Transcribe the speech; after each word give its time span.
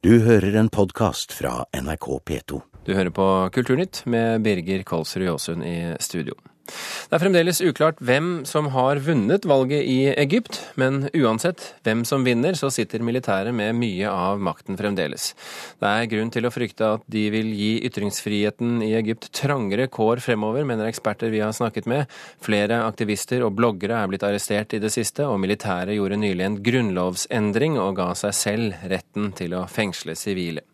Du 0.00 0.14
hører 0.24 0.54
en 0.56 0.70
podkast 0.72 1.34
fra 1.36 1.66
NRK 1.76 2.06
P2. 2.24 2.60
Du 2.86 2.94
hører 2.96 3.12
på 3.12 3.24
Kulturnytt 3.52 3.98
med 4.08 4.40
Birger 4.40 4.80
Kolsrud 4.88 5.26
Jåsund 5.26 5.64
i 5.68 5.74
studio. 6.00 6.32
Det 7.10 7.16
er 7.16 7.22
fremdeles 7.22 7.60
uklart 7.64 8.00
hvem 8.04 8.44
som 8.48 8.70
har 8.74 9.00
vunnet 9.04 9.46
valget 9.48 9.82
i 9.82 9.98
Egypt, 10.12 10.60
men 10.80 11.08
uansett 11.16 11.72
hvem 11.86 12.04
som 12.08 12.24
vinner, 12.26 12.54
så 12.58 12.70
sitter 12.72 13.02
militæret 13.04 13.54
med 13.56 13.76
mye 13.78 14.10
av 14.10 14.40
makten 14.42 14.78
fremdeles. 14.78 15.32
Det 15.82 15.90
er 15.90 16.10
grunn 16.12 16.32
til 16.34 16.46
å 16.46 16.52
frykte 16.54 16.92
at 16.96 17.06
de 17.10 17.24
vil 17.34 17.50
gi 17.56 17.70
ytringsfriheten 17.88 18.80
i 18.86 18.92
Egypt 18.98 19.30
trangere 19.36 19.88
kår 19.92 20.22
fremover, 20.24 20.66
mener 20.68 20.90
eksperter 20.90 21.32
vi 21.34 21.42
har 21.44 21.54
snakket 21.56 21.88
med. 21.90 22.10
Flere 22.44 22.82
aktivister 22.86 23.44
og 23.46 23.56
bloggere 23.58 23.98
er 23.98 24.10
blitt 24.10 24.26
arrestert 24.26 24.76
i 24.76 24.82
det 24.82 24.92
siste, 24.94 25.26
og 25.26 25.40
militæret 25.42 25.98
gjorde 25.98 26.20
nylig 26.20 26.46
en 26.46 26.60
grunnlovsendring 26.64 27.80
og 27.80 27.96
ga 27.98 28.12
seg 28.18 28.36
selv 28.36 28.86
retten 28.90 29.32
til 29.36 29.58
å 29.58 29.66
fengsle 29.70 30.16
sivile. 30.18 30.64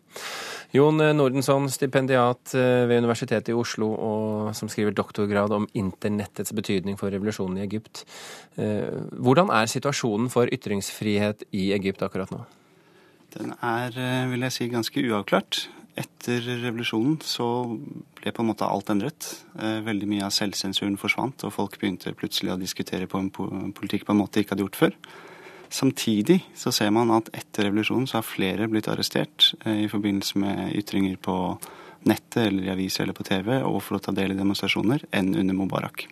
Jon 0.75 0.99
Nordensson, 0.99 1.69
stipendiat 1.71 2.51
eh, 2.57 2.83
ved 2.89 2.99
Universitetet 2.99 3.53
i 3.53 3.55
Oslo, 3.55 3.87
og 3.93 4.55
som 4.57 4.67
skriver 4.71 4.95
doktorgrad 4.95 5.53
om 5.55 5.67
internettets 5.77 6.51
betydning 6.55 6.97
for 6.99 7.13
revolusjonen 7.13 7.61
i 7.61 7.63
Egypt. 7.63 8.03
Eh, 8.59 8.99
hvordan 9.15 9.51
er 9.55 9.71
situasjonen 9.71 10.27
for 10.33 10.51
ytringsfrihet 10.51 11.47
i 11.55 11.69
Egypt 11.77 12.03
akkurat 12.03 12.33
nå? 12.35 12.41
Den 13.37 13.53
er, 13.61 13.95
eh, 13.95 14.27
vil 14.27 14.43
jeg 14.43 14.55
si, 14.57 14.67
ganske 14.73 15.05
uavklart. 15.07 15.69
Etter 15.97 16.43
revolusjonen 16.65 17.21
så 17.23 17.47
ble 18.19 18.33
på 18.35 18.43
en 18.43 18.51
måte 18.51 18.67
alt 18.67 18.91
endret. 18.93 19.31
Veldig 19.57 20.05
mye 20.05 20.27
av 20.27 20.35
selvsensuren 20.35 20.99
forsvant, 20.99 21.41
og 21.47 21.55
folk 21.55 21.79
begynte 21.79 22.13
plutselig 22.13 22.53
å 22.53 22.59
diskutere 22.59 23.07
på 23.09 23.17
en 23.17 23.31
politikk 23.73 24.05
på 24.05 24.13
en 24.13 24.19
måte 24.19 24.37
de 24.37 24.45
ikke 24.45 24.53
hadde 24.53 24.67
gjort 24.67 24.77
før. 24.83 24.93
Samtidig 25.69 26.39
så 26.55 26.71
ser 26.71 26.91
man 26.95 27.11
at 27.15 27.29
etter 27.35 27.67
revolusjonen 27.67 28.07
så 28.07 28.19
har 28.19 28.27
flere 28.27 28.69
blitt 28.71 28.87
arrestert 28.91 29.51
eh, 29.65 29.83
i 29.85 29.89
forbindelse 29.91 30.39
med 30.39 30.75
ytringer 30.79 31.17
på 31.21 31.35
nettet 32.07 32.45
eller 32.45 32.67
i 32.67 32.71
aviser 32.71 33.03
eller 33.03 33.17
på 33.17 33.25
TV 33.27 33.57
og 33.59 33.81
for 33.83 33.97
å 33.97 34.03
ta 34.03 34.13
del 34.15 34.33
i 34.33 34.37
demonstrasjoner, 34.39 35.03
enn 35.11 35.33
under 35.35 35.57
Mubarak. 35.57 36.07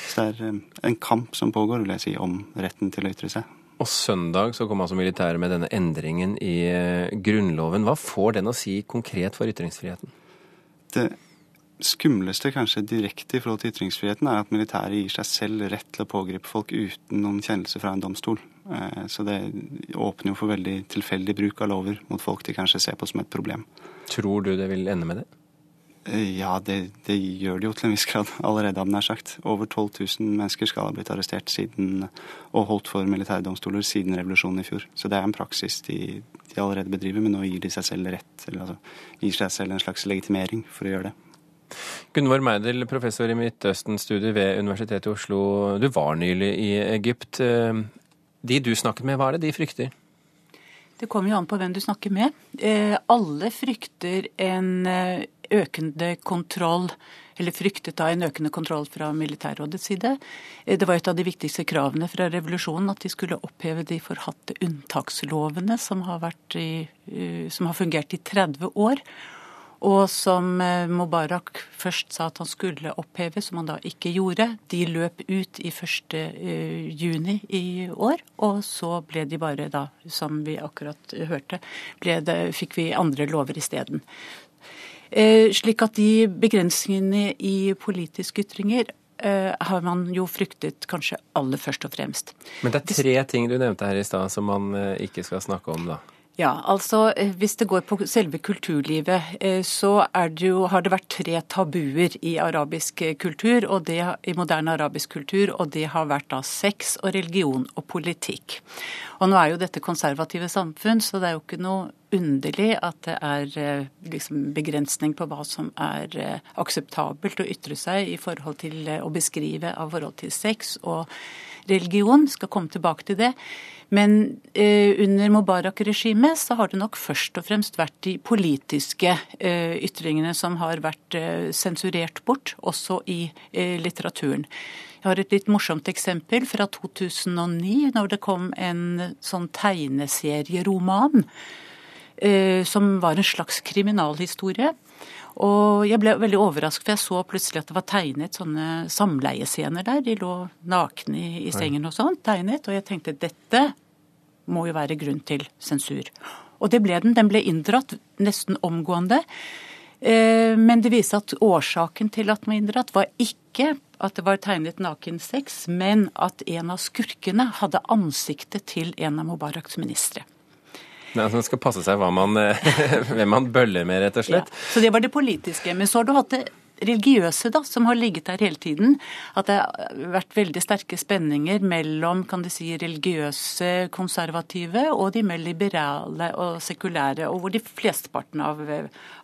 Så 0.00 0.26
det 0.26 0.26
er 0.26 0.50
eh, 0.50 0.60
en 0.90 0.98
kamp 1.00 1.38
som 1.38 1.52
pågår, 1.54 1.84
vil 1.84 1.94
jeg 1.96 2.04
si, 2.04 2.14
om 2.20 2.42
retten 2.60 2.92
til 2.92 3.08
å 3.08 3.14
ytre 3.14 3.32
seg. 3.32 3.56
Og 3.80 3.88
søndag 3.88 4.52
så 4.52 4.66
kom 4.68 4.82
altså 4.84 4.98
militæret 4.98 5.40
med 5.40 5.54
denne 5.54 5.70
endringen 5.72 6.36
i 6.44 6.56
eh, 6.68 7.16
Grunnloven. 7.24 7.86
Hva 7.88 7.96
får 7.96 8.36
den 8.36 8.50
å 8.52 8.56
si 8.56 8.82
konkret 8.84 9.38
for 9.38 9.48
ytringsfriheten? 9.48 10.12
Det 10.92 11.08
skumleste 11.86 12.52
kanskje 12.54 12.84
direkte 12.86 13.38
i 13.38 13.42
forhold 13.42 13.62
til 13.62 13.74
ytringsfriheten 13.74 14.28
er 14.30 14.42
at 14.42 14.52
militæret 14.54 14.98
gir 14.98 15.14
seg 15.14 15.28
selv 15.28 15.66
rett 15.72 15.88
til 15.94 16.06
å 16.06 16.10
pågripe 16.10 16.48
folk 16.48 16.72
uten 16.72 17.22
noen 17.24 17.42
kjennelse 17.44 17.82
fra 17.82 17.94
en 17.94 18.04
domstol. 18.04 18.40
Eh, 18.70 19.04
så 19.12 19.26
det 19.26 19.40
åpner 19.94 20.32
jo 20.32 20.38
for 20.38 20.52
veldig 20.52 20.76
tilfeldig 20.92 21.36
bruk 21.42 21.64
av 21.64 21.72
lover 21.72 22.00
mot 22.08 22.22
folk 22.22 22.44
de 22.46 22.56
kanskje 22.56 22.82
ser 22.86 22.98
på 23.00 23.08
som 23.10 23.22
et 23.24 23.32
problem. 23.32 23.66
Tror 24.10 24.46
du 24.46 24.56
det 24.58 24.70
vil 24.70 24.88
ende 24.88 25.08
med 25.08 25.22
det? 25.22 25.28
Eh, 26.08 26.38
ja, 26.38 26.54
det, 26.64 26.90
det 27.06 27.16
gjør 27.16 27.60
det 27.60 27.68
jo 27.68 27.72
til 27.76 27.90
en 27.90 27.94
viss 27.94 28.06
grad 28.08 28.30
allerede, 28.48 28.80
hadde 28.80 28.94
nær 28.94 29.04
sagt. 29.04 29.36
Over 29.44 29.68
12 29.68 29.90
000 30.20 30.36
mennesker 30.40 30.70
skal 30.70 30.88
ha 30.88 30.94
blitt 30.96 31.12
arrestert 31.12 31.52
siden, 31.52 32.06
og 32.52 32.68
holdt 32.70 32.90
for 32.90 33.08
militære 33.08 33.44
domstoler 33.46 33.84
siden 33.86 34.16
revolusjonen 34.18 34.64
i 34.64 34.66
fjor. 34.66 34.86
Så 34.94 35.12
det 35.12 35.20
er 35.20 35.28
en 35.28 35.36
praksis 35.36 35.80
de, 35.88 36.20
de 36.54 36.62
allerede 36.62 36.92
bedriver, 36.92 37.22
men 37.24 37.36
nå 37.36 37.44
gir 37.46 37.60
de 37.62 37.72
seg 37.72 37.86
selv 37.92 38.14
rett, 38.16 38.46
eller 38.48 38.64
altså 38.64 38.78
gir 39.20 39.36
seg 39.42 39.52
selv 39.58 39.76
en 39.76 39.84
slags 39.84 40.08
legitimering 40.08 40.64
for 40.68 40.88
å 40.88 40.94
gjøre 40.94 41.10
det. 41.10 41.29
Gunvor 42.16 42.42
Meidel, 42.44 42.86
professor 42.90 43.30
i 43.30 43.36
Midtøsten-studier 43.38 44.34
ved 44.36 44.60
Universitetet 44.60 45.08
i 45.08 45.14
Oslo. 45.14 45.40
Du 45.80 45.88
var 45.94 46.18
nylig 46.18 46.50
i 46.58 46.70
Egypt. 46.96 47.40
Eh, 47.44 47.82
de 48.40 48.60
du 48.64 48.72
snakket 48.74 49.06
med, 49.06 49.20
hva 49.20 49.30
er 49.30 49.38
det 49.38 49.48
de 49.48 49.56
frykter? 49.56 49.96
Det 51.00 51.08
kommer 51.08 51.32
jo 51.32 51.38
an 51.38 51.48
på 51.48 51.56
hvem 51.60 51.72
du 51.72 51.80
snakker 51.80 52.12
med. 52.12 52.36
Eh, 52.58 52.96
alle 53.08 53.50
frykter 53.54 54.28
en 54.36 54.70
eh, 54.88 55.24
økende 55.50 56.12
kontroll, 56.22 56.90
eller 57.40 57.56
fryktet 57.56 57.96
da 57.96 58.10
en 58.12 58.26
økende 58.26 58.52
kontroll 58.52 58.84
fra 58.90 59.08
militærrådets 59.16 59.86
side. 59.88 60.12
Det 60.66 60.86
var 60.86 60.98
et 61.00 61.08
av 61.08 61.16
de 61.16 61.24
viktigste 61.24 61.64
kravene 61.64 62.08
fra 62.10 62.28
revolusjonen 62.30 62.92
at 62.92 63.00
de 63.00 63.10
skulle 63.12 63.40
oppheve 63.40 63.86
de 63.88 63.96
forhatte 64.02 64.58
unntakslovene 64.60 65.78
som 65.80 66.04
har, 66.04 66.26
i, 66.60 66.84
som 67.48 67.70
har 67.70 67.78
fungert 67.80 68.12
i 68.14 68.20
30 68.20 68.76
år 68.76 69.00
og 69.80 70.10
som 70.12 70.60
eh, 70.60 70.90
Mubarak 70.92 71.62
først 71.80 72.12
sa 72.12 72.26
at 72.28 72.40
han 72.42 72.48
skulle 72.48 72.92
oppheve, 73.00 73.40
som 73.40 73.60
han 73.60 73.70
da 73.70 73.78
ikke 73.86 74.12
gjorde. 74.12 74.46
De 74.72 74.82
løp 74.88 75.22
ut 75.24 75.60
i 75.62 75.72
1. 75.72 76.16
Eh, 76.20 77.06
i 77.48 77.88
år, 77.88 78.20
og 78.44 78.60
så 78.66 79.00
ble 79.08 79.24
de 79.24 79.40
bare 79.40 79.70
da, 79.72 79.86
som 80.04 80.42
vi 80.44 80.58
akkurat 80.60 81.16
hørte, 81.30 81.62
det, 82.04 82.38
fikk 82.56 82.76
vi 82.76 82.90
andre 82.92 83.26
lover 83.30 83.56
isteden. 83.56 84.04
Eh, 85.10 85.48
slik 85.56 85.82
at 85.82 85.96
de 85.96 86.28
begrensningene 86.28 87.32
i 87.38 87.72
politiske 87.74 88.44
ytringer 88.44 88.96
har 89.20 89.82
man 89.84 90.06
jo 90.16 90.22
fryktet 90.24 90.86
kanskje 90.88 91.18
aller 91.36 91.60
først 91.60 91.82
og 91.84 91.92
fremst. 91.92 92.30
Men 92.64 92.72
det 92.72 92.78
er 92.80 93.02
tre 93.02 93.16
ting 93.28 93.50
du 93.50 93.58
nevnte 93.60 93.84
her 93.84 93.98
i 94.00 94.04
stad 94.06 94.32
som 94.32 94.46
man 94.48 94.70
ikke 94.96 95.20
skal 95.26 95.42
snakke 95.44 95.74
om, 95.74 95.90
da? 95.90 95.98
Ja, 96.40 96.54
altså 96.64 97.10
eh, 97.16 97.32
Hvis 97.36 97.56
det 97.60 97.66
går 97.68 97.82
på 97.84 97.98
selve 98.08 98.38
kulturlivet, 98.38 99.34
eh, 99.40 99.60
så 99.66 100.06
det 100.14 100.46
jo, 100.46 100.64
har 100.72 100.84
det 100.84 100.92
vært 100.94 101.08
tre 101.12 101.40
tabuer 101.52 102.14
i 102.24 102.36
arabisk 102.40 103.02
kultur, 103.20 103.66
og 103.68 103.84
det, 103.90 104.00
i 104.24 104.34
moderne 104.38 104.72
arabisk 104.72 105.18
kultur, 105.18 105.52
og 105.58 105.74
det 105.74 105.90
har 105.92 106.08
vært 106.08 106.30
da 106.32 106.40
sex 106.46 106.96
og 107.02 107.12
religion 107.16 107.66
og 107.74 107.84
politikk. 107.92 108.60
Og 109.20 109.28
Nå 109.28 109.36
er 109.36 109.50
jo 109.52 109.60
dette 109.60 109.82
konservative 109.84 110.48
samfunn, 110.48 111.02
så 111.04 111.20
det 111.20 111.28
er 111.28 111.36
jo 111.36 111.42
ikke 111.42 111.60
noe 111.60 111.90
underlig 112.16 112.70
at 112.80 113.02
det 113.04 113.18
er 113.20 113.58
eh, 113.60 113.90
liksom, 114.08 114.48
begrensning 114.56 115.12
på 115.18 115.28
hva 115.28 115.44
som 115.44 115.68
er 115.76 116.40
akseptabelt 116.56 117.44
å 117.44 117.48
ytre 117.52 117.76
seg 117.76 118.08
i 118.08 118.16
forhold 118.16 118.62
til 118.64 118.88
å 118.96 119.12
beskrive 119.12 119.74
av 119.76 119.92
forhold 119.92 120.16
til 120.24 120.32
sex 120.32 120.78
og 120.80 121.04
religion. 121.68 122.24
Skal 122.30 122.48
komme 122.48 122.72
tilbake 122.72 123.10
til 123.10 123.20
det. 123.20 123.34
Men 123.90 124.40
eh, 124.54 124.94
under 125.02 125.32
Mubarak-regimet 125.34 126.38
så 126.38 126.54
har 126.60 126.70
det 126.70 126.78
nok 126.78 126.98
først 126.98 127.40
og 127.40 127.46
fremst 127.48 127.78
vært 127.78 127.96
de 128.06 128.14
politiske 128.22 129.16
eh, 129.40 129.74
ytringene 129.82 130.30
som 130.36 130.60
har 130.62 130.82
vært 130.84 131.16
eh, 131.18 131.48
sensurert 131.50 132.22
bort, 132.24 132.54
også 132.62 133.00
i 133.10 133.24
litteraturen. 133.50 134.46
Jeg 135.00 135.08
har 135.08 135.20
et 135.22 135.32
litt 135.34 135.48
morsomt 135.50 135.88
eksempel 135.90 136.46
fra 136.46 136.68
2009, 136.70 137.90
når 137.96 138.12
det 138.12 138.20
kom 138.22 138.50
en 138.60 139.16
sånn 139.24 139.48
tegneserieroman 139.56 141.24
som 142.68 142.98
var 143.00 143.16
en 143.16 143.24
slags 143.24 143.62
kriminalhistorie. 143.64 144.74
Og 145.40 145.86
jeg 145.88 146.00
ble 146.02 146.16
veldig 146.20 146.40
overrasket, 146.40 146.84
for 146.84 146.92
jeg 146.92 147.00
så 147.00 147.20
plutselig 147.28 147.62
at 147.62 147.70
det 147.70 147.76
var 147.76 147.86
tegnet 147.88 148.36
sånne 148.36 148.66
samleiescener 148.92 149.86
der. 149.86 150.02
De 150.04 150.16
lå 150.20 150.34
nakne 150.68 151.16
i, 151.16 151.30
i 151.48 151.54
sengen 151.54 151.86
og 151.88 151.94
sånn, 151.96 152.18
tegnet. 152.26 152.68
Og 152.68 152.76
jeg 152.76 152.84
tenkte 152.88 153.16
dette 153.16 153.70
må 154.50 154.66
jo 154.68 154.76
være 154.76 154.98
grunn 155.00 155.20
til 155.26 155.46
sensur. 155.62 156.10
Og 156.60 156.72
det 156.72 156.82
ble 156.84 156.98
den. 157.02 157.16
Den 157.16 157.30
ble 157.30 157.42
inndratt 157.46 157.96
nesten 158.20 158.58
omgående. 158.66 159.22
Eh, 160.00 160.56
men 160.58 160.82
det 160.84 160.92
viste 160.92 161.20
at 161.20 161.36
årsaken 161.40 162.10
til 162.12 162.32
at 162.32 162.44
den 162.44 162.52
var 162.52 162.60
inndratt, 162.60 162.92
var 162.96 163.08
ikke 163.20 163.74
at 164.00 164.16
det 164.16 164.24
var 164.24 164.40
tegnet 164.40 164.80
nakensex, 164.80 165.66
men 165.68 166.08
at 166.16 166.42
en 166.48 166.72
av 166.72 166.80
skurkene 166.80 167.50
hadde 167.60 167.82
ansiktet 167.92 168.64
til 168.72 168.94
en 168.96 169.20
av 169.20 169.28
Mubaraks 169.28 169.76
ministre. 169.80 170.24
Ja, 171.14 171.26
Man 171.28 171.42
skal 171.42 171.58
passe 171.62 171.82
seg 171.86 171.98
man, 171.98 172.38
hvem 173.16 173.30
man 173.30 173.50
bøller 173.54 173.86
med, 173.88 174.02
rett 174.04 174.20
og 174.20 174.28
slett. 174.28 174.50
Ja, 174.50 174.64
så 174.74 174.82
det 174.84 174.92
var 174.94 175.02
det 175.02 175.10
politiske. 175.14 175.74
Men 175.74 175.90
så 175.90 176.00
har 176.00 176.08
du 176.08 176.14
hatt 176.16 176.30
det 176.36 176.44
religiøse 176.80 177.50
da, 177.52 177.62
som 177.66 177.86
har 177.88 177.98
ligget 177.98 178.28
der 178.30 178.42
hele 178.42 178.60
tiden. 178.60 178.96
At 179.38 179.50
det 179.50 179.58
har 179.60 180.00
vært 180.16 180.36
veldig 180.36 180.62
sterke 180.62 180.98
spenninger 181.00 181.62
mellom 181.64 182.24
kan 182.28 182.44
du 182.44 182.50
si, 182.52 182.72
religiøse 182.80 183.90
konservative 183.94 184.86
og 184.94 185.12
de 185.14 185.24
mer 185.26 185.40
liberale 185.42 186.30
og 186.40 186.60
sekulære, 186.64 187.28
og 187.30 187.42
hvor 187.42 187.54
de 187.54 187.62
flesteparten 187.64 188.42
av, 188.44 188.62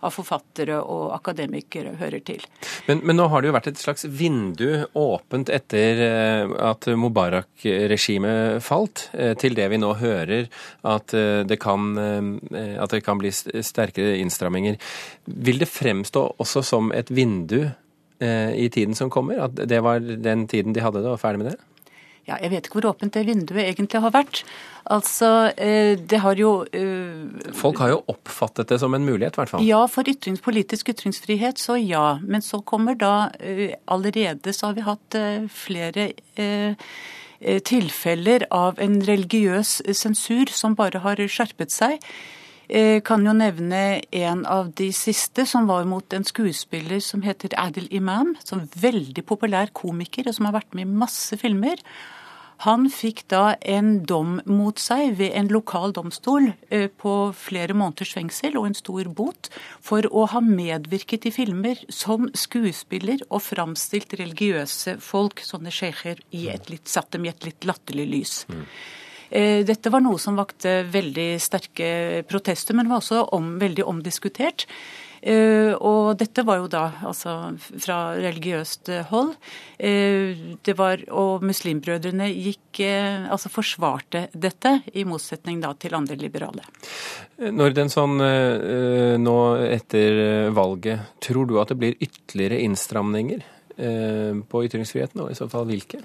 av 0.01 0.15
forfattere 0.15 0.79
og 0.83 1.15
akademikere 1.17 1.97
hører 2.01 2.23
til. 2.27 2.45
Men, 2.89 3.03
men, 3.03 3.17
nå 3.19 3.29
har 3.33 3.43
det 3.43 3.51
jo 3.51 3.57
vært 3.57 3.71
et 3.73 3.81
slags 3.81 4.07
vindu 4.07 4.87
åpent 4.97 5.51
etter 5.53 6.03
eh, 6.07 6.55
at 6.71 6.89
Mubarak-regimet 6.99 8.65
falt, 8.65 9.09
eh, 9.17 9.35
til 9.39 9.57
det 9.57 9.69
vi 9.73 9.81
nå 9.81 9.95
hører 10.01 10.47
at 10.87 11.15
eh, 11.17 11.43
det 11.47 11.59
kan, 11.63 11.97
at 11.97 12.93
det 12.93 13.03
kan 13.05 13.19
bli 13.21 13.31
sterkere 13.33 14.17
innstramminger. 14.21 14.77
Vil 15.25 15.61
det 15.63 15.69
fremstå 15.71 16.23
også 16.43 16.63
som 16.67 16.93
et 16.97 17.11
vindu 17.15 17.46
vindu 17.47 17.71
eh, 18.21 18.55
i 18.55 18.69
tiden 18.69 18.95
som 18.95 19.11
kommer? 19.11 19.39
At 19.39 19.55
det 19.55 19.81
var 19.83 20.01
den 20.01 20.47
tiden 20.47 20.73
de 20.75 20.81
hadde 20.81 21.03
det, 21.03 21.11
og 21.11 21.21
ferdig 21.21 21.39
med 21.39 21.53
det? 21.53 21.59
Ja, 22.27 22.41
Jeg 22.43 22.51
vet 22.51 22.67
ikke 22.67 22.81
hvor 22.81 22.91
åpent 22.91 23.15
det 23.15 23.27
vinduet 23.27 23.69
egentlig 23.69 24.01
har 24.03 24.11
vært. 24.11 24.43
Altså, 24.91 25.53
eh, 25.57 25.97
det 25.97 26.19
har 26.19 26.35
jo 26.35 26.67
uh, 26.67 27.53
Folk 27.55 27.79
har 27.79 27.91
jo 27.91 28.03
oppfattet 28.09 28.69
det 28.69 28.81
som 28.81 28.95
en 28.95 29.05
mulighet, 29.05 29.37
i 29.37 29.41
hvert 29.41 29.49
fall? 29.49 29.63
Ja, 29.63 29.87
for 29.87 30.03
ytrings, 30.03 30.43
politisk 30.43 30.89
ytringsfrihet, 30.91 31.59
så 31.59 31.77
ja. 31.79 32.19
Men 32.23 32.43
så 32.43 32.63
kommer 32.63 32.99
da 32.99 33.31
Allerede 33.87 34.53
så 34.53 34.67
har 34.67 34.75
vi 34.75 34.87
hatt 34.87 35.17
flere 35.51 36.11
tilfeller 37.63 38.47
av 38.51 38.81
en 38.81 39.03
religiøs 39.05 39.83
sensur 39.95 40.51
som 40.51 40.75
bare 40.75 41.05
har 41.05 41.21
skjerpet 41.31 41.71
seg. 41.71 42.03
Eh, 42.69 42.99
kan 43.07 43.23
jo 43.27 43.35
nevne 43.37 44.03
en 44.11 44.45
av 44.47 44.73
de 44.79 44.91
siste, 44.95 45.47
som 45.47 45.69
var 45.71 45.87
mot 45.87 46.13
en 46.13 46.27
skuespiller 46.27 47.01
som 47.01 47.23
heter 47.23 47.55
Adil 47.61 47.89
Imam. 47.95 48.35
Som 48.45 48.65
er 48.65 48.81
veldig 48.89 49.27
populær 49.27 49.73
komiker, 49.73 50.27
og 50.27 50.35
som 50.35 50.49
har 50.49 50.59
vært 50.61 50.75
med 50.75 50.87
i 50.87 50.99
masse 51.05 51.39
filmer. 51.39 51.83
Han 52.65 52.87
fikk 52.89 53.27
da 53.29 53.55
en 53.69 53.99
dom 54.09 54.39
mot 54.49 54.81
seg 54.81 55.19
ved 55.19 55.35
en 55.37 55.51
lokal 55.53 55.93
domstol 55.97 56.49
eh, 56.73 56.89
på 56.89 57.15
flere 57.37 57.77
måneders 57.77 58.15
fengsel 58.17 58.57
og 58.57 58.71
en 58.71 58.79
stor 58.79 59.11
bot 59.13 59.51
for 59.85 60.09
å 60.09 60.25
ha 60.33 60.41
medvirket 60.41 61.29
i 61.29 61.35
filmer 61.37 61.83
som 61.93 62.31
skuespiller 62.33 63.21
og 63.29 63.45
framstilt 63.45 64.17
religiøse 64.17 64.97
folk, 65.05 65.45
sånne 65.45 65.75
sjeikher, 65.75 66.23
satt 66.89 67.13
dem 67.13 67.29
i 67.29 67.35
et 67.35 67.45
litt 67.45 67.69
latterlig 67.69 68.09
lys. 68.15 68.39
Mm. 68.49 68.65
Eh, 69.31 69.65
dette 69.67 69.91
var 69.91 70.05
noe 70.05 70.21
som 70.23 70.39
vakte 70.39 70.83
veldig 70.91 71.35
sterke 71.43 71.89
protester, 72.29 72.77
men 72.77 72.91
var 72.91 73.03
også 73.03 73.27
om, 73.37 73.57
veldig 73.63 73.87
omdiskutert. 73.87 74.67
Uh, 75.27 75.73
og 75.83 76.19
dette 76.21 76.45
var 76.47 76.61
jo 76.61 76.69
da 76.71 76.85
altså 77.09 77.33
fra 77.83 78.15
religiøst 78.15 78.93
hold. 79.09 79.33
Uh, 79.81 80.59
det 80.63 80.75
var, 80.79 81.03
og 81.11 81.43
muslimbrødrene 81.47 82.29
gikk, 82.31 82.83
altså 83.33 83.51
forsvarte 83.51 84.27
dette, 84.37 84.77
i 84.95 85.07
motsetning 85.09 85.59
da 85.65 85.73
til 85.81 85.97
andre 85.99 86.19
liberale. 86.21 86.67
Når 87.41 87.75
den 87.75 87.91
sånn 87.91 88.21
nå 88.21 89.39
etter 89.65 90.53
valget, 90.55 91.17
tror 91.25 91.49
du 91.49 91.57
at 91.63 91.73
det 91.73 91.79
blir 91.81 91.99
ytterligere 91.99 92.61
innstramninger 92.69 93.43
på 94.49 94.63
ytringsfriheten, 94.69 95.25
og 95.25 95.33
i 95.33 95.39
så 95.39 95.49
fall 95.53 95.67
hvilke? 95.69 96.01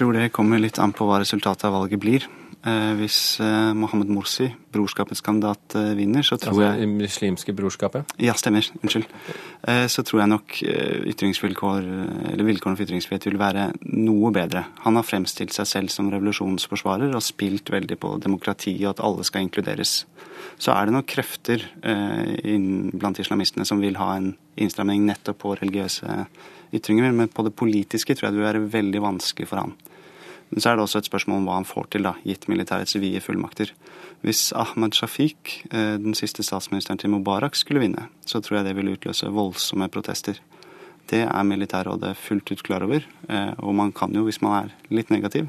Tror 0.00 0.16
det 0.16 0.30
kommer 0.32 0.56
litt 0.56 0.78
an 0.80 0.94
på 0.96 1.04
hva 1.04 1.18
resultatet 1.20 1.66
av 1.68 1.74
valget 1.76 2.00
blir. 2.00 2.22
Eh, 2.64 2.92
hvis 2.96 3.36
eh, 3.44 3.72
Mohammed 3.76 4.08
Morsi, 4.12 4.46
brorskapets 4.72 5.20
kandidat, 5.24 5.74
eh, 5.76 5.90
vinner, 5.98 6.24
så 6.24 6.38
tror 6.40 6.54
altså, 6.54 6.68
jeg 6.80 6.88
muslimske 6.88 7.52
brorskapet? 7.56 8.14
Ja, 8.16 8.32
stemmer. 8.32 8.64
Unnskyld. 8.80 9.04
Så 9.92 10.00
tror 10.08 10.22
jeg 10.22 10.30
nok 10.32 10.54
ytringsvilkår, 11.12 11.88
eller 12.32 12.46
vilkårene 12.48 12.78
for 12.78 12.86
ytringsfrihet 12.86 13.26
vil 13.28 13.36
være 13.42 13.66
noe 13.92 14.30
bedre. 14.32 14.62
Han 14.86 14.96
har 14.96 15.04
fremstilt 15.04 15.52
seg 15.52 15.68
selv 15.68 15.92
som 15.92 16.08
revolusjonsforsvarer 16.08 17.12
og 17.12 17.24
spilt 17.24 17.68
veldig 17.68 17.98
på 18.00 18.14
demokrati 18.24 18.72
og 18.78 18.94
at 18.94 19.02
alle 19.04 19.26
skal 19.28 19.44
inkluderes. 19.44 19.98
Så 20.56 20.72
er 20.72 20.88
det 20.88 20.96
nok 20.96 21.10
krefter 21.12 21.66
blant 21.84 23.20
islamistene 23.20 23.68
som 23.68 23.84
vil 23.84 24.00
ha 24.00 24.14
en 24.16 24.32
innstramning 24.56 25.04
nettopp 25.12 25.42
på 25.44 25.52
religiøse 25.60 26.24
ytringer, 26.74 27.12
men 27.12 27.30
på 27.32 27.44
det 27.46 27.54
politiske 27.58 28.14
tror 28.14 28.28
jeg 28.28 28.36
det 28.36 28.42
vil 28.42 28.48
være 28.48 28.66
veldig 28.72 29.02
vanskelig 29.04 29.48
for 29.50 29.64
han. 29.64 29.74
Men 30.50 30.62
så 30.62 30.72
er 30.72 30.78
det 30.78 30.84
også 30.84 31.00
et 31.00 31.08
spørsmål 31.08 31.40
om 31.40 31.46
hva 31.46 31.56
han 31.60 31.68
får 31.68 31.90
til, 31.94 32.06
da, 32.06 32.16
gitt 32.26 32.48
militærets 32.50 32.96
vide 32.98 33.22
fullmakter. 33.22 33.70
Hvis 34.26 34.50
Ahmad 34.58 34.96
Shafiq, 34.98 35.60
eh, 35.70 35.94
den 36.02 36.16
siste 36.18 36.42
statsministeren 36.42 36.98
til 36.98 37.12
Mubarak, 37.14 37.54
skulle 37.56 37.80
vinne, 37.84 38.08
så 38.26 38.42
tror 38.42 38.58
jeg 38.58 38.68
det 38.68 38.76
vil 38.76 38.90
utløse 38.92 39.30
voldsomme 39.30 39.88
protester. 39.88 40.42
Det 41.10 41.22
er 41.22 41.46
Militærrådet 41.46 42.16
fullt 42.18 42.50
ut 42.50 42.62
klar 42.66 42.82
over, 42.86 43.06
eh, 43.28 43.52
og 43.58 43.74
man 43.74 43.92
kan 43.92 44.12
jo, 44.14 44.26
hvis 44.26 44.42
man 44.42 44.64
er 44.64 44.74
litt 44.90 45.10
negativ, 45.10 45.48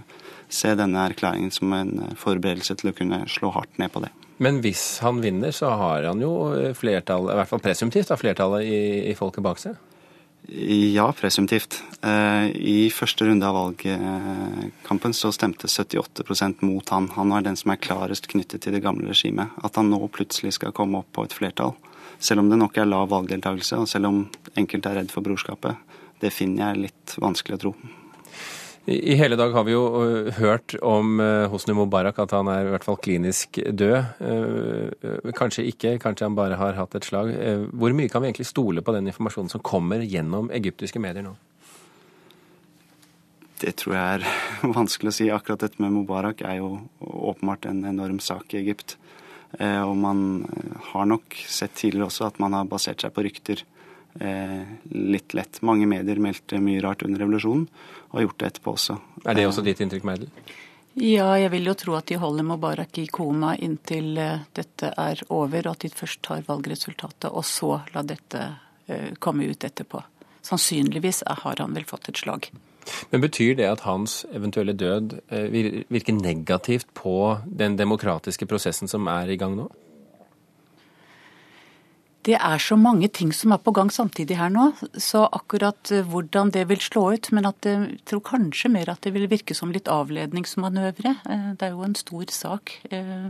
se 0.50 0.76
denne 0.76 1.10
erklæringen 1.10 1.52
som 1.52 1.74
en 1.74 1.98
eh, 2.06 2.16
forberedelse 2.16 2.78
til 2.78 2.94
å 2.94 2.98
kunne 2.98 3.26
slå 3.28 3.52
hardt 3.58 3.82
ned 3.82 3.92
på 3.92 4.06
det. 4.06 4.14
Men 4.38 4.62
hvis 4.62 5.02
han 5.02 5.20
vinner, 5.22 5.52
så 5.54 5.74
har 5.78 6.06
han 6.06 6.22
jo 6.22 6.34
flertall, 6.78 7.30
i 7.30 7.38
hvert 7.38 7.50
fall 7.50 7.62
presumptivt, 7.62 8.14
flertallet 8.18 8.66
i, 8.66 8.82
i 9.12 9.18
folket 9.18 9.46
bak 9.46 9.62
seg? 9.62 9.78
Ja, 10.54 11.14
presumptivt. 11.16 11.84
Eh, 12.04 12.48
I 12.52 12.90
første 12.92 13.24
runde 13.26 13.48
av 13.48 13.56
valgkampen 13.56 15.14
så 15.16 15.32
stemte 15.32 15.70
78% 15.72 16.66
mot 16.68 16.90
han. 16.92 17.08
Han 17.16 17.32
er 17.32 17.46
den 17.46 17.56
som 17.56 17.72
er 17.72 17.80
klarest 17.80 18.28
knyttet 18.28 18.66
til 18.66 18.76
det 18.76 18.82
gamle 18.84 19.08
regimet. 19.14 19.56
At 19.64 19.80
han 19.80 19.88
nå 19.88 20.02
plutselig 20.12 20.58
skal 20.58 20.76
komme 20.76 21.00
opp 21.00 21.14
på 21.16 21.24
et 21.24 21.38
flertall, 21.38 21.72
selv 22.20 22.44
om 22.44 22.52
det 22.52 22.60
nok 22.60 22.82
er 22.82 22.90
lav 22.90 23.08
valgdeltakelse, 23.14 23.80
og 23.80 23.88
selv 23.88 24.12
om 24.12 24.22
enkelte 24.60 24.92
er 24.92 25.00
redd 25.00 25.16
for 25.16 25.24
brorskapet, 25.24 25.80
det 26.20 26.36
finner 26.36 26.74
jeg 26.74 26.84
litt 26.90 27.16
vanskelig 27.24 27.56
å 27.56 27.64
tro. 27.64 27.76
I 28.90 29.14
hele 29.14 29.38
dag 29.38 29.52
har 29.54 29.66
vi 29.68 29.76
jo 29.76 29.82
øh, 30.02 30.32
hørt 30.40 30.74
om 30.82 31.20
øh, 31.22 31.46
Hosni 31.52 31.74
Mubarak 31.78 32.18
at 32.20 32.32
han 32.34 32.48
er 32.50 32.66
i 32.66 32.72
hvert 32.74 32.86
fall 32.88 32.98
klinisk 32.98 33.60
død. 33.62 33.98
Øh, 34.26 35.34
kanskje 35.38 35.68
ikke, 35.70 36.00
kanskje 36.02 36.26
han 36.26 36.36
bare 36.36 36.58
har 36.58 36.74
hatt 36.80 36.96
et 36.98 37.06
slag. 37.06 37.30
Hvor 37.78 37.94
mye 37.94 38.10
kan 38.10 38.24
vi 38.24 38.32
egentlig 38.32 38.50
stole 38.50 38.82
på 38.82 38.96
den 38.96 39.12
informasjonen 39.12 39.54
som 39.54 39.62
kommer 39.62 40.02
gjennom 40.02 40.50
egyptiske 40.50 41.00
medier 41.00 41.28
nå? 41.28 41.36
Det 43.62 43.76
tror 43.78 43.94
jeg 43.94 44.18
er 44.18 44.26
vanskelig 44.80 45.14
å 45.14 45.18
si. 45.20 45.30
Akkurat 45.30 45.62
dette 45.62 45.78
med 45.84 45.94
Mubarak 45.94 46.42
er 46.42 46.58
jo 46.64 46.80
åpenbart 47.06 47.70
en 47.70 47.84
enorm 47.86 48.18
sak 48.18 48.56
i 48.56 48.64
Egypt. 48.64 48.98
Og 49.62 49.94
man 50.00 50.48
har 50.94 51.06
nok 51.06 51.36
sett 51.44 51.76
tidligere 51.76 52.08
også 52.08 52.30
at 52.32 52.38
man 52.40 52.56
har 52.56 52.70
basert 52.72 53.04
seg 53.04 53.12
på 53.14 53.26
rykter 53.28 53.62
Eh, 53.62 53.81
litt 54.92 55.34
lett. 55.38 55.62
Mange 55.66 55.88
medier 55.88 56.20
meldte 56.20 56.60
mye 56.60 56.82
rart 56.84 57.06
under 57.08 57.24
revolusjonen, 57.24 57.64
og 58.12 58.18
har 58.18 58.26
gjort 58.26 58.40
det 58.42 58.50
etterpå 58.52 58.74
også. 58.76 58.98
Er 59.24 59.38
det 59.38 59.48
også 59.48 59.64
ditt 59.66 59.80
inntrykk, 59.84 60.08
Meidel? 60.10 60.30
Ja, 61.00 61.38
jeg 61.40 61.54
vil 61.54 61.70
jo 61.70 61.74
tro 61.80 61.94
at 61.96 62.10
de 62.12 62.18
holder 62.20 62.44
Mubarak 62.44 62.98
i 63.00 63.06
koma 63.08 63.54
inntil 63.56 64.18
eh, 64.20 64.42
dette 64.52 64.90
er 65.00 65.22
over, 65.32 65.70
og 65.70 65.78
at 65.78 65.86
de 65.86 65.92
først 65.96 66.20
tar 66.28 66.44
valgresultatet, 66.48 67.30
og 67.32 67.46
så 67.48 67.78
la 67.96 68.04
dette 68.04 68.42
eh, 68.92 69.14
komme 69.24 69.48
ut 69.48 69.64
etterpå. 69.64 70.02
Sannsynligvis 70.44 71.24
har 71.46 71.64
han 71.64 71.78
vel 71.78 71.88
fått 71.88 72.12
et 72.12 72.20
slag. 72.20 72.50
Men 73.14 73.24
Betyr 73.24 73.56
det 73.56 73.70
at 73.70 73.86
hans 73.86 74.26
eventuelle 74.34 74.74
død 74.74 75.14
virker 75.30 76.16
negativt 76.18 76.90
på 76.98 77.38
den 77.46 77.78
demokratiske 77.78 78.48
prosessen 78.50 78.90
som 78.90 79.06
er 79.08 79.30
i 79.30 79.38
gang 79.40 79.54
nå? 79.56 79.68
Det 82.28 82.36
er 82.38 82.62
så 82.62 82.76
mange 82.78 83.08
ting 83.10 83.32
som 83.34 83.54
er 83.56 83.62
på 83.66 83.74
gang 83.74 83.90
samtidig 83.94 84.38
her 84.38 84.52
nå, 84.54 84.68
så 85.02 85.24
akkurat 85.34 85.92
eh, 85.94 86.06
hvordan 86.06 86.52
det 86.54 86.68
vil 86.70 86.82
slå 86.84 87.08
ut. 87.16 87.32
Men 87.34 87.50
at 87.50 87.66
jeg 87.66 87.98
tror 88.10 88.22
kanskje 88.28 88.70
mer 88.74 88.92
at 88.94 89.02
det 89.06 89.16
vil 89.16 89.26
virke 89.32 89.58
som 89.58 89.74
litt 89.74 89.90
avledningsmanøvre. 89.90 91.16
Eh, 91.26 91.48
det 91.58 91.68
er 91.68 91.74
jo 91.74 91.86
en 91.88 91.98
stor 91.98 92.34
sak 92.36 92.76
eh, 92.94 93.26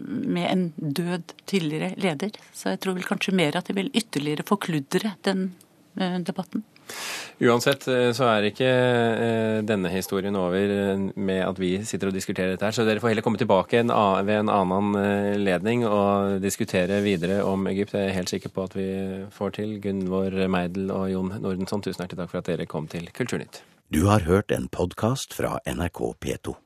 med 0.00 0.46
en 0.48 0.66
død 0.74 1.36
tidligere 1.50 1.94
leder. 2.02 2.34
Så 2.50 2.74
jeg 2.74 2.82
tror 2.82 2.98
vel 2.98 3.06
kanskje 3.06 3.36
mer 3.36 3.60
at 3.60 3.70
det 3.70 3.78
vil 3.78 3.92
ytterligere 3.94 4.46
forkludre 4.48 5.14
den 5.26 5.52
debatten. 6.26 6.62
Uansett 7.40 7.86
eh, 7.88 8.10
så 8.12 8.26
er 8.28 8.50
ikke 8.50 8.68
eh, 8.68 9.58
denne 9.64 9.88
historien 9.92 10.36
over 10.36 10.74
eh, 10.74 11.06
med 11.16 11.40
at 11.46 11.60
vi 11.60 11.72
sitter 11.88 12.10
og 12.10 12.16
diskuterer 12.16 12.52
dette 12.52 12.68
her, 12.68 12.76
så 12.76 12.84
dere 12.84 13.00
får 13.00 13.14
heller 13.14 13.24
komme 13.24 13.40
tilbake 13.40 13.80
ved 13.80 14.34
en 14.36 14.52
annen 14.52 14.92
ledning 15.40 15.86
og 15.88 16.36
diskutere 16.44 17.00
videre 17.04 17.40
om 17.48 17.64
Egypt. 17.72 17.96
Jeg 17.96 18.10
er 18.10 18.18
helt 18.18 18.32
sikker 18.32 18.52
på 18.52 18.68
at 18.68 18.76
vi 18.76 18.88
får 19.32 19.56
til. 19.56 19.76
Gunvor 19.80 20.36
Meidel 20.52 20.92
og 20.92 21.08
Jon 21.12 21.34
Nordensson, 21.40 21.80
tusen 21.80 22.04
hjertelig 22.04 22.26
takk 22.26 22.34
for 22.34 22.42
at 22.42 22.50
dere 22.52 22.68
kom 22.68 22.90
til 22.92 23.08
Kulturnytt. 23.16 23.62
Du 23.90 24.04
har 24.06 24.28
hørt 24.28 24.52
en 24.52 24.68
podkast 24.68 25.32
fra 25.34 25.56
NRK 25.66 26.04
P2. 26.20 26.60